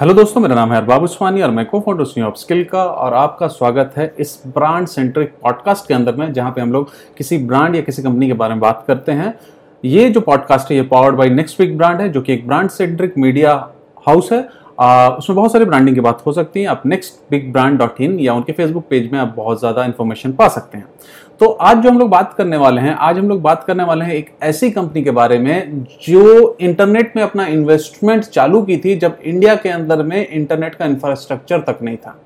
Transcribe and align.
Hello 0.00 0.14
दोस्तों 0.14 0.40
मेरा 0.40 0.54
नाम 0.54 0.72
है 0.72 0.76
अरबाब 0.76 1.02
उस्मानी 1.02 1.42
और 1.42 1.50
मैं 1.50 1.64
को 1.66 1.78
फाउंडर 1.80 2.22
ऑफ़ 2.22 2.34
स्किल 2.34 2.62
का 2.64 2.82
और 2.84 3.14
आपका 3.14 3.46
स्वागत 3.48 3.92
है 3.96 4.06
इस 4.18 4.42
ब्रांड 4.46 4.86
सेंट्रिक 4.86 5.32
पॉडकास्ट 5.42 5.86
के 5.88 5.94
अंदर 5.94 6.14
में 6.14 6.32
जहाँ 6.32 6.50
पे 6.52 6.60
हम 6.60 6.72
लोग 6.72 6.90
किसी 7.18 7.38
ब्रांड 7.38 7.76
या 7.76 7.80
किसी 7.82 8.02
कंपनी 8.02 8.26
के 8.26 8.32
बारे 8.32 8.54
में 8.54 8.60
बात 8.60 8.84
करते 8.88 9.12
हैं। 9.12 9.32
ये 9.84 10.08
जो 10.10 10.20
पॉडकास्ट 10.20 10.70
है 10.70 10.76
ये 10.76 10.82
powered 10.82 11.16
by 11.16 11.28
next 11.28 11.60
week 11.60 11.76
brand 11.78 12.00
है 12.00 12.08
जो 12.08 12.22
कि 12.22 12.32
एक 12.32 12.46
ब्रांड 12.46 12.70
सेंट्रिक 12.70 13.14
मीडिया 13.18 13.54
हाउस 14.08 14.32
है। 14.32 14.46
आ, 14.80 15.08
उसमें 15.08 15.36
बहुत 15.36 15.52
सारे 15.52 15.64
ब्रांडिंग 15.64 15.96
की 15.96 16.00
बात 16.00 16.22
हो 16.26 16.32
सकती 16.32 16.60
है। 16.60 16.66
आप 16.66 16.82
next 16.86 17.30
big 17.30 17.52
brand 17.52 17.78
dot 17.78 18.00
in 18.00 18.18
या 18.20 18.34
उनके 18.34 18.52
फेसबुक 18.52 18.86
पेज 18.90 19.10
में 19.12 19.18
आप 19.18 19.32
बहुत 19.36 19.58
ज़्यादा 19.60 19.84
इन्फॉर्मेशन 19.84 20.32
पा 20.32 20.48
सकते 20.48 20.78
हैं। 20.78 20.88
तो 21.40 21.46
आज 21.50 21.76
जो 21.76 21.90
हम 21.90 21.98
लोग 21.98 22.08
बात 22.10 22.32
करने 22.34 22.56
वाले 22.56 22.80
हैं, 22.80 22.94
आज 22.94 23.18
हम 23.18 23.28
लोग 23.28 23.40
बात 23.42 23.64
करने 23.64 23.84
वाले 23.84 24.04
हैं 24.04 24.14
एक 24.14 24.30
ऐसी 24.42 24.70
कंपनी 24.70 25.02
के 25.04 25.10
बारे 25.10 25.38
में 25.38 25.82
जो 26.02 26.56
इंटरनेट 26.60 27.12
में 27.16 27.22
अपना 27.22 27.46
इन्वेस्टमेंट 27.46 28.24
चालू 28.24 28.62
की 28.62 28.76
थी 28.76 28.96
जब 28.96 29.18
इंडिया 29.24 29.54
के 29.54 29.68
अंदर 29.68 30.02
में 30.02 30.28
इंटरनेट 30.28 30.74
का 30.74 30.84
इंफ्रास्ट्रक्चर 30.84 31.60
तक 31.60 31.78
नहीं 31.82 31.96
था। 31.96 32.18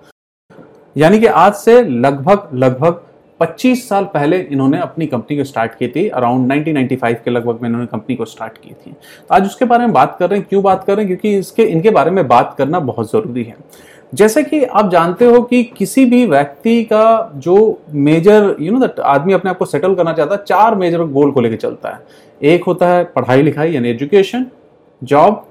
यानी 0.97 1.21
कि 1.21 1.27
आज 1.27 1.55
से 1.55 1.83
लगभग 1.83 2.49
लगभग 2.55 3.03
25 3.41 3.89
साल 3.89 4.05
पहले 4.05 4.39
इन्होंने 4.39 4.79
अपनी 4.79 5.07
कंपनी 5.07 5.37
को 5.37 5.45
स्टार्ट 5.45 5.75
की 5.75 5.89
थी 5.89 6.09
अराउंड 6.09 6.53
1995 6.53 7.21
के 7.25 7.31
लगभग 7.31 7.63
में 7.63 7.69
इन्होंने 7.69 7.87
कंपनी 7.87 8.17
को 8.17 8.25
स्टार्ट 8.25 8.59
की 8.59 8.71
थी। 8.71 8.91
तो 8.91 9.35
आज 9.35 9.47
उसके 9.47 9.65
बारे 9.65 9.85
में 9.85 9.93
बात 9.93 10.17
कर 10.19 10.31
रहे 10.31 10.39
हैं, 10.39 10.47
क्यों 10.51 10.63
बात 10.63 10.85
कर 10.85 10.97
रहे 10.97 11.07
हैं? 11.07 11.17
क्योंकि 11.17 11.39
इसके, 11.39 11.63
इनके 11.63 11.91
बारे 11.91 12.11
में 12.11 12.27
बात 12.29 12.55
करना 12.59 12.81
बहुत 12.81 13.13
ज़रूरी 13.13 13.45
है। 13.45 13.57
जैसे 14.13 14.43
कि 14.43 14.63
आप 14.65 14.91
जानते 14.91 15.25
हो 15.25 15.41
कि 15.43 15.63
किसी 15.77 16.05
भी 16.05 16.25
व्यक्ति 16.27 16.83
का 16.85 17.33
जो 17.37 17.57
मेजर 17.97 18.57
यू 18.61 18.73
नो 18.73 18.81
दैट 18.81 19.01
आदमी 19.01 19.33
अपने 19.33 19.51
आप 19.51 19.59
को 19.59 19.65
सेटल 19.67 19.95
करना 19.95 20.13
चाहता 20.13 20.35
है 20.35 20.43
चार 20.47 20.75
मेजर 20.75 21.05
गोल 21.09 21.31
को 21.33 21.41
लेकर 21.41 21.57
चलता 21.59 21.89
है। 21.89 22.51
एक 22.51 22.65
होता 22.65 22.89
है 22.89 23.05
पढ़ाई 23.07 23.43
लिखाई 23.43 23.73
यानी 23.73 23.89
एजुकेशन 23.89 24.47
जॉब 25.03 25.45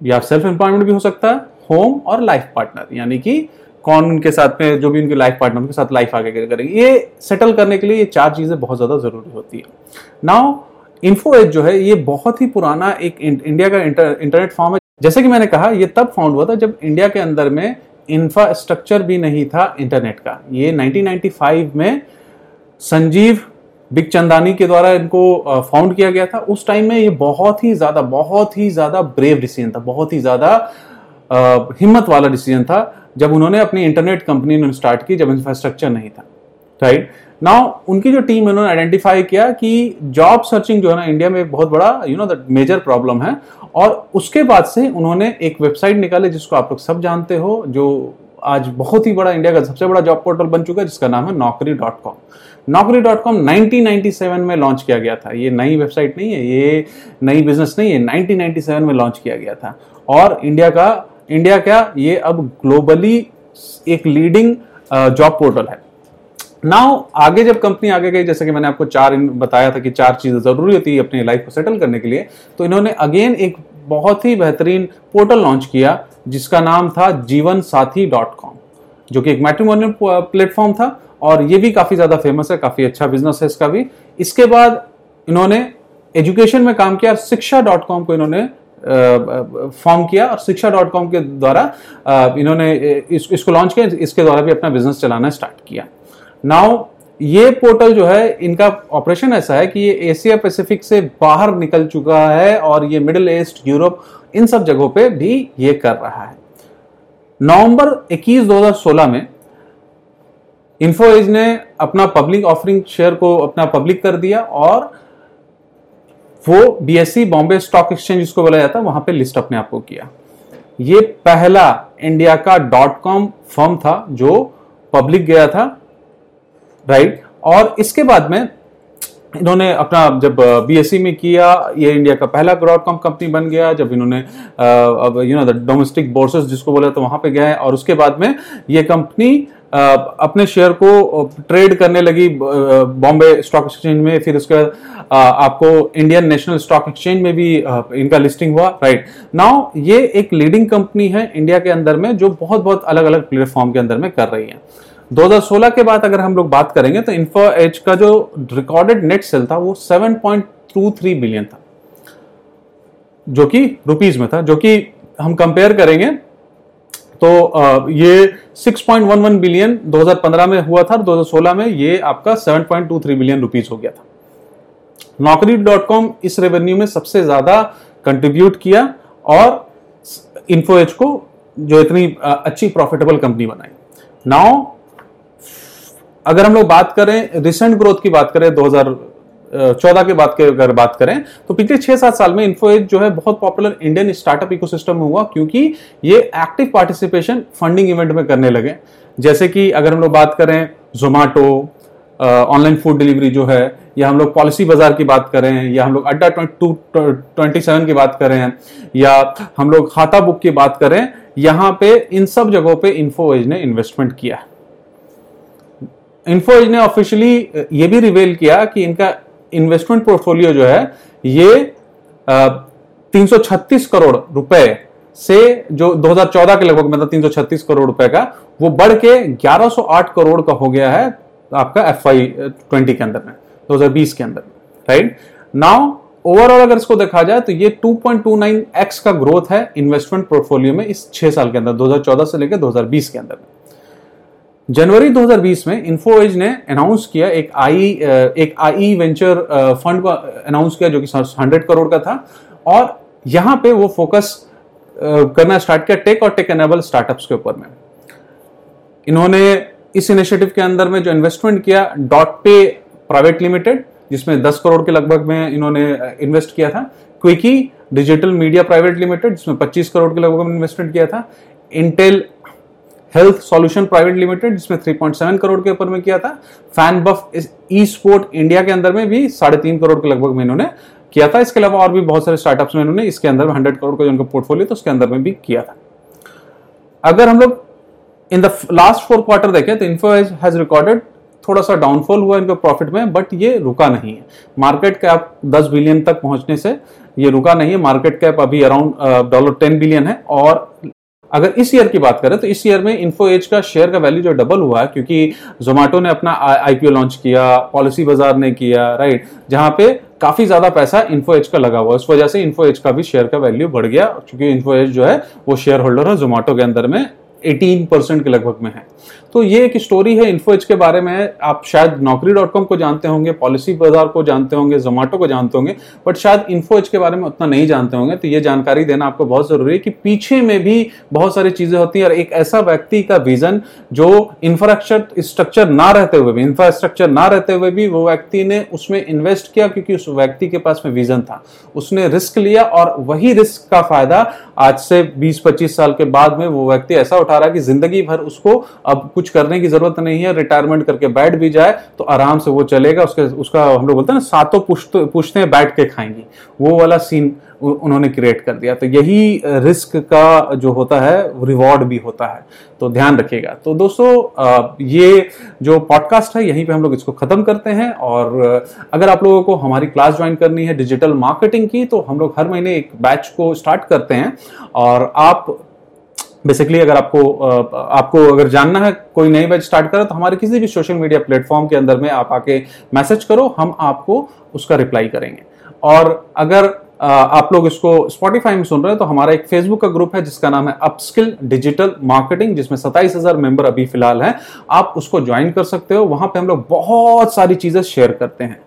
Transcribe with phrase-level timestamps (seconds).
[0.00, 1.36] या सेल्फ एम्प्लॉयमेंट भी हो सकता है
[1.70, 3.38] होम और लाइफ पार्टनर यानी कि
[3.84, 7.12] कौन उनके साथ में जो भी उनके लाइफ पार्टनर उनके साथ लाइफ आगे करेंगे। ये
[7.20, 9.64] सेटल करने के लिए ये चार चीज़ें बहुत ज़्यादा ज़रूरी होती है।
[10.24, 10.54] नाउ
[11.02, 14.80] इन्फो एज जो है ये बहुत ही पुराना एक इंडिया का इंटर, इंटरनेट फॉर्म है
[15.02, 17.76] जैसे कि मैंने कहा, ये तब फाउंड हुआ था जब इंडिया के अंदर में
[18.08, 22.02] इंफ्रास्ट्रक्चर भी नहीं था इंटरनेट का। ये 1995 में
[22.80, 23.40] संजीव
[23.90, 25.22] बिग चंदानी के द्वारा इनको
[25.70, 29.38] फाउंड किया गया था। उस टाइम में ये बहुत ही ज़्यादा, बहुत ही ज़्यादा ब्रेव
[29.40, 30.72] डिसीज़न था, बहुत ही ज़्यादा
[31.80, 36.24] हिम्मत वाला डिसीज़न था जब उन्होंने अपनी इंटरनेट कंपनी स्टार्ट की जब इंफ्रास्ट्रक्चर नहीं था।
[36.82, 37.10] राइट
[37.42, 41.50] नाउ उनकी जो टीम उन्होंने आइडेंटिफाई किया कि जॉब सर्चिंग जो है ना इंडिया में
[41.50, 43.36] बहुत बड़ा you know the major problem है।
[43.74, 48.14] और उसके बाद से उन्होंने एक वेबसाइट निकाली जिसको आप लोग सब जानते हो, जो
[48.44, 51.26] आज बहुत ही बड़ा इंडिया का सबसे बड़ा जॉब पोर्टल बन चुका है, जिसका नाम
[51.26, 52.14] है Naukri dot com
[52.68, 56.84] Naukri dot com nineteen में लॉन्च किया गया था। ये नई वेबसाइट नहीं है, ये
[57.22, 61.92] नई बिज़नेस नहीं है 1997 में लॉन्च किया गया था। और इंडिया का इंडिया क्या,
[61.98, 63.16] ये अब ग्लोबली
[63.88, 64.54] एक लीडिंग
[64.92, 65.80] जॉब पोर्टल है।
[66.62, 70.14] नाउ आगे जब कंपनी आगे गई जैसे कि मैंने आपको चार बताया था कि चार
[70.14, 72.26] चीज़ें ज़रूरी होती है अपनी लाइफ को सेटल करने के लिए
[72.58, 73.56] तो इन्होंने अगेन एक
[73.86, 78.54] बहुत ही बेहतरीन पोर्टल लॉन्च किया जिसका नाम था जीवन साथी डॉट कॉम
[79.10, 83.06] जो कि एक मैट्रिमोनियल प्लेटफॉर्म था और ये भी काफ़ी ज़्यादा फ़ेमस है काफ़ी अच्छा
[83.06, 83.84] बिज़नेस है इसका भी।
[84.18, 84.82] इसके बाद
[85.28, 85.66] इन्होंने
[86.14, 88.42] एजुकेशन में काम किया शिक्षा डॉट कॉम को इन्होंने
[88.82, 91.62] फॉर्म किया और शिक्षा डॉट कॉम के द्वारा
[92.38, 95.86] इन्होंने इस, इसको लॉन्च किया इसके द्वारा भी अपना बिज़नेस चलाना स्टार्ट किया।
[96.44, 96.84] नाउ
[97.20, 101.86] ये पोर्टल जो है, इनका ऑपरेशन ऐसा है कि ये एशिया पैसिफिक से बाहर निकल
[101.86, 104.04] चुका है और ये मिडिल ईस्ट यूरोप
[104.34, 106.36] इन सब जगहों पे भी ये कर रहा है।
[107.40, 109.26] नवंबर 21 2016 में
[110.80, 111.44] इन्फोएज ने
[111.80, 114.90] अपना पब्लिक ऑफरिंग शेयर को अपना पब्लिक कर दिया और
[116.44, 119.80] वो बीएससी बॉम्बे स्टॉक एक्सचेंज जिसको बोला जाता है, वहाँ पे लिस्ट अपने आप को
[119.80, 120.08] किया।
[120.80, 124.42] ये पहला इंडिया का डॉट कॉम फर्म था जो
[124.92, 125.78] पब्लिक गया था।
[126.86, 127.22] राइट?
[127.44, 128.48] और इसके बाद में
[129.36, 133.72] इन्होंने अपना जब बीएससी में किया, ये इंडिया का पहला डॉट कॉम कंपनी बन गया,
[133.72, 134.18] जब इन्होंने
[135.28, 138.34] you know the domestic bourses जिसको बोला तो वहाँ पे गए और उसके बाद में
[138.70, 139.36] ये कंपनी
[139.74, 144.72] अपने शेयर को ट्रेड करने लगी बॉम्बे स्टॉक एक्सचेंज में। फिर उसके बाद
[145.12, 150.68] आपको इंडियन नेशनल स्टॉक एक्सचेंज में भी इनका लिस्टिंग हुआ राइट नाउ ये एक लीडिंग
[150.70, 154.10] कंपनी है इंडिया के अंदर में, जो बहुत बहुत अलग अलग प्लेटफॉर्म के अंदर में
[154.10, 154.60] कर रही है।
[155.12, 158.10] 2016 के बाद अगर हम लोग बात करेंगे तो इन्फो एच का जो
[158.52, 161.58] रिकॉर्डेड नेट सेल था, वो 7.23 बिलियन था,
[163.26, 166.10] जो कि रुपीज़ में था, जो कि हम कंपेयर करेंगे
[167.22, 173.68] तो ये 6.11 बिलियन 2015 में हुआ था 2016 में ये आपका 7.23 बिलियन रुपीज़
[173.70, 174.04] हो गया था।
[175.20, 177.62] नौकरी डॉट कॉम इस रेवेन्यू में सबसे ज़्यादा
[178.06, 178.82] कंट्रीब्यूट किया
[179.24, 179.70] और
[180.50, 181.08] इन्फोएच को
[181.56, 183.70] जो इतनी अच्छी प्रॉफिटेबल कंपनी बनाई।
[184.26, 184.62] नाउ
[186.26, 190.72] अगर हम लोग बात करें रिसेंट ग्रोथ की बात करें 2014 के बाद के अगर
[190.72, 194.52] बात करें तो पिछले छह सात साल में इन्फोएज जो है बहुत पॉपुलर इंडियन स्टार्टअप
[194.52, 195.74] इकोसिस्टम में हुआ, क्योंकि
[196.04, 198.74] ये एक्टिव पार्टिसिपेशन फंडिंग इवेंट में करने लगे।
[199.18, 201.46] जैसे कि अगर हम लोग बात करें जोमेटो
[202.20, 205.94] ऑनलाइन फ़ूड डिलीवरी जो है, या हम लोग पॉलिसी बाज़ार की बात करें, या हम
[205.94, 208.52] लोग अड्डा टू ट्वेंटी सेवन की बात करें,
[208.96, 211.08] या हम लोग खाता बुक की बात करें,
[211.38, 214.38] यहाँ पे इन सब जगहों पे इन्फोएज ने इन्वेस्टमेंट किया
[216.26, 219.14] इन्फोएज ने ऑफिशियली ये भी रिवेल किया कि इनका
[219.52, 220.92] इन्वेस्टमेंट पोर्टफोलियो जो है,
[221.24, 221.74] ये
[223.14, 224.66] तीन सौ छत्तीस करोड़ रुपए
[225.18, 225.38] से
[225.72, 228.22] जो 2014 के लगभग मतलब 336 करोड़ रुपए का,
[228.60, 231.06] वो बढ़ के 1108 करोड़ का हो गया है
[231.52, 233.34] आपका एफ़ आई ट्वेंटी के अंदर में
[233.68, 234.40] 2020 के अंदर
[234.88, 235.16] राइट
[235.54, 235.92] नाउ
[236.24, 241.08] ओवरऑल अगर इसको देखा जाए तो ये 2.29x का ग्रोथ है इन्वेस्टमेंट पोर्टफोलियो में इस
[241.14, 243.38] छह साल के अंदर 2014 से लेकर 2020 के अंदर
[244.72, 247.88] जनवरी 2020 में इन्फोएज ने अनाउंस किया, एक आई
[248.36, 249.42] एक आई वेंचर
[249.84, 252.14] फंड को अनाउंस किया जो कि 100 करोड़ का था।
[252.66, 254.34] और यहाँ पे वो फोकस
[254.96, 257.66] करना स्टार्ट किया टेक और टेक एनेबल स्टार्टअप्स के ऊपर में।
[259.06, 259.42] इन्होंने
[259.94, 262.64] इस इनिशिएटिव के अंदर में जो इन्वेस्टमेंट किया डॉट पे
[263.08, 265.84] प्राइवेट लिमिटेड जिसमें 10 करोड़ के लगभग में इन्होंने
[266.20, 266.82] इन्वेस्ट किया था।
[267.22, 271.28] Qyuki digital media private limited जिसमें 25 करोड़ के लगभग इन्वेस्टमेंट किया था।
[271.72, 272.24] Intel
[273.14, 276.28] health solution private limited जिसमें 3.7 करोड़ के ऊपर में किया था।
[276.74, 277.30] Fan buff
[277.72, 280.68] e sport India के अंदर में भी साढ़े तीन करोड़ के लगभग में इन्होंने
[281.12, 283.76] किया था। इसके अलावा और भी बहुत सारे स्टार्टअप्स में इन्होंने इसके अंदर में हंड्रेड
[283.78, 285.76] करोड़ का जो उनका पोर्टफोलियो था, उसके अंदर में भी किया था।
[287.04, 287.64] अगर हम लोग
[288.30, 291.00] in the last four quarter देखें तो इन्फो हैज़ रिकॉर्डेड
[291.44, 294.24] थोड़ा सा डाउनफॉल हुआ इनके प्रॉफिट में बट ये रुका नहीं है।
[294.56, 296.76] मार्केट कैप 10 बिलियन तक पहुँचने से
[297.16, 298.94] ये रुका नहीं है। मार्केट कैप अभी अराउंड
[299.30, 300.70] डॉलर टेन बिलियन है और
[301.32, 303.98] अगर इस ईयर की बात करें तो इस ईयर में इन्फो एज का शेयर का
[303.98, 305.32] वैल्यू जो डबल हुआ है, क्योंकि
[305.62, 310.68] जोमेटो ने अपना आईपीओ लॉन्च किया पॉलिसी बाज़ार ने किया राइट जहाँ पे काफ़ी ज़्यादा
[310.70, 313.38] पैसा इन्फो एज का लगा हुआ उस वजह से इन्फो एज का भी शेयर का
[313.38, 315.16] वैल्यू बढ़ गया, क्योंकि इन्फो एज जो है,
[315.48, 317.04] वो शेयर होल्डर है जोमेटो के अंदर में
[317.42, 318.86] 18 परसेंट के लगभग में है।
[319.34, 322.76] तो ये एक स्टोरी है इन्फोएज के बारे में। आप शायद नौकरी डॉट कॉम को
[322.76, 325.76] जानते होंगे पॉलिसी बाज़ार को जानते होंगे जोमेटो को जानते होंगे
[326.06, 329.24] बट शायद इन्फोएज के बारे में उतना नहीं जानते होंगे तो ये जानकारी देना आपको
[329.24, 332.60] बहुत ज़रूरी है कि पीछे में भी बहुत सारी चीज़ें होती हैं और एक ऐसा
[332.60, 333.60] व्यक्ति का विजन
[333.92, 334.10] जो
[334.42, 339.04] इंफ्रास्ट्रक्चर स्ट्रक्चर ना रहते हुए भी इंफ्रास्ट्रक्चर ना रहते हुए भी वो व्यक्ति ने उसमें
[339.04, 341.42] इन्वेस्ट किया क्योंकि उस व्यक्ति के पास में विजन था।
[341.74, 344.20] उसने रिस्क लिया और वही रिस्क का फ़ायदा
[344.58, 348.02] आज से 20-25 साल के बाद में वो व्यक्ति ऐसा उठा रहा है कि ज़िंदगी
[348.02, 348.56] भर उसको
[348.86, 352.50] अब कुछ करने की ज़रूरत नहीं है रिटायरमेंट करके बैठ भी जाए तो आराम से
[352.50, 354.60] वो चलेगा, उसके, उसका हम लोग बोलते हैं ना, सातों
[355.06, 356.24] पुश्ते हैं बैठ के खाएँगी।
[356.60, 361.82] वो वाला सीन उन्होंने क्रिएट कर दिया। तो यही रिस्क का जो होता है रिवॉर्ड
[361.82, 362.44] भी होता है।
[362.80, 365.28] तो ध्यान रखिएगा। तो दोस्तों ये
[365.62, 369.42] जो पॉडकास्ट है, यहीं पे हम लोग इसको खत्म करते हैं। और अगर आप लोगों
[369.42, 372.90] को हमारी क्लास ज्वाइन करनी है डिजिटल मार्केटिंग की तो हम लोग हर महीने एक
[373.02, 374.36] बैच को स्टार्ट करते हैं।
[374.74, 375.56] और आप
[376.44, 377.32] बेसिकली अगर आपको
[377.72, 381.20] आपको अगर जानना है कोई नई बैच स्टार्ट करें तो हमारे किसी भी सोशल मीडिया
[381.20, 382.62] प्लेटफॉर्म के अंदर में आप आके
[382.94, 385.42] मैसेज करो, हम आपको उसका रिप्लाई करेंगे।
[385.82, 386.70] और अगर
[387.02, 390.22] आप लोग इसको स्पॉटिफाई में सुन रहे हैं तो हमारा एक फेसबुक का ग्रुप है,
[390.22, 394.34] जिसका नाम है अपस्किल डिजिटल मार्केटिंग जिसमें सताइस हज़ार मेंबर अभी फ़िलहाल हैं।
[394.70, 398.44] आप उसको ज्वाइन कर सकते हो। वहाँ पे हम लोग बहुत सारी चीज़ें शेयर करते
[398.44, 398.60] हैं।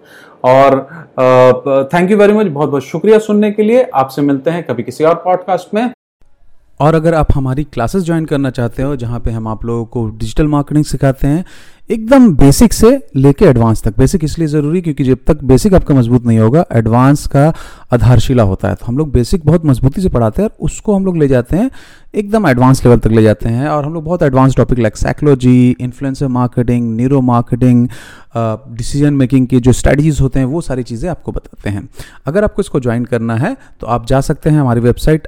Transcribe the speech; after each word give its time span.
और 0.45 1.88
थैंक 1.94 2.12
यू 2.12 2.18
वेरी 2.18 2.33
मच 2.33 2.48
बहुत 2.48 2.69
बहुत 2.69 2.83
शुक्रिया 2.83 3.19
सुनने 3.21 3.51
के 3.51 3.63
लिए। 3.63 3.83
आपसे 3.94 4.21
मिलते 4.21 4.51
हैं 4.51 4.63
कभी 4.63 4.83
किसी 4.83 5.04
और 5.04 5.16
पॉडकास्ट 5.25 5.74
में। 5.74 5.89
और 6.80 6.95
अगर 6.95 7.13
आप 7.13 7.27
हमारी 7.36 7.63
क्लासेस 7.63 8.04
ज्वाइन 8.04 8.25
करना 8.25 8.50
चाहते 8.50 8.83
हो, 8.83 8.95
जहाँ 8.95 9.19
पे 9.19 9.31
हम 9.31 9.48
आप 9.48 9.66
लोगों 9.66 9.86
को 9.86 10.07
डिजिटल 10.10 10.48
मार्केटिंग 10.48 10.86
सिखाते 10.86 11.27
हैं, 11.27 11.45
एकदम 11.89 12.30
बेसिक 12.36 12.74
से 12.74 12.89
लेके 13.16 13.45
एडवांस 13.45 13.83
तक। 13.83 13.98
बेसिक 13.98 14.24
इसलिए 14.24 14.48
ज़रूरी 14.48 14.81
क्योंकि 14.81 15.04
जब 15.04 15.18
तक 15.27 15.44
बेसिक 15.44 15.74
आपका 15.74 15.95
मज़बूत 15.95 16.25
नहीं 16.25 16.39
होगा 16.39 16.66
एडवांस 16.75 17.25
का 17.27 17.54
आधारशिला 17.94 18.44
होता 18.44 18.69
है। 18.69 18.75
तो 18.75 18.86
हम 18.86 18.98
लोग 18.98 19.12
बेसिक 19.12 19.45
बहुत 19.45 19.66
मजबूती 19.66 20.01
से 20.01 20.10
पढ़ाते 20.10 20.42
हैं 20.42 20.50
और 20.50 20.66
उसको 20.66 20.95
हम 20.95 21.06
लोग 21.06 21.18
ले 21.18 21.27
जाते 21.27 21.57
हैं, 21.57 21.69
एकदम 22.13 22.48
एडवांस 22.48 22.83
लेवल 22.86 23.00
तक 23.00 23.12
ले 23.12 23.24
जाते 23.24 23.50
हैं। 23.50 23.68
और 23.68 23.86
हम 23.86 23.94
लोग 23.94 24.04
बहुत 24.04 24.24
advance 24.24 24.56
topic 24.56 24.80
like 24.80 24.98
psychology 24.98 25.69
influencer 25.71 26.28
marketing 26.30 26.95
neuro 26.95 27.21
marketing 27.24 27.88
decision 28.38 29.13
making 29.13 29.48
की 29.48 29.60
जो 29.60 29.71
स्ट्रेटजीज 29.74 30.21
होते 30.21 30.39
हैं, 30.39 30.45
वो 30.45 30.62
सारी 30.62 30.83
चीज़ें 30.83 31.10
आपको 31.10 31.31
बताते 31.31 31.69
हैं। 31.69 31.88
अगर 32.25 32.44
आपको 32.44 32.62
इसको 32.62 32.80
ज्वाइन 32.80 33.06
करना 33.06 33.36
है 33.38 33.56
तो 33.80 33.88
आप 33.88 34.06
जा 34.07 34.21
सकते 34.21 34.50
हैं 34.50 34.60
हमारी 34.60 34.81
वेबसाइट 34.81 35.28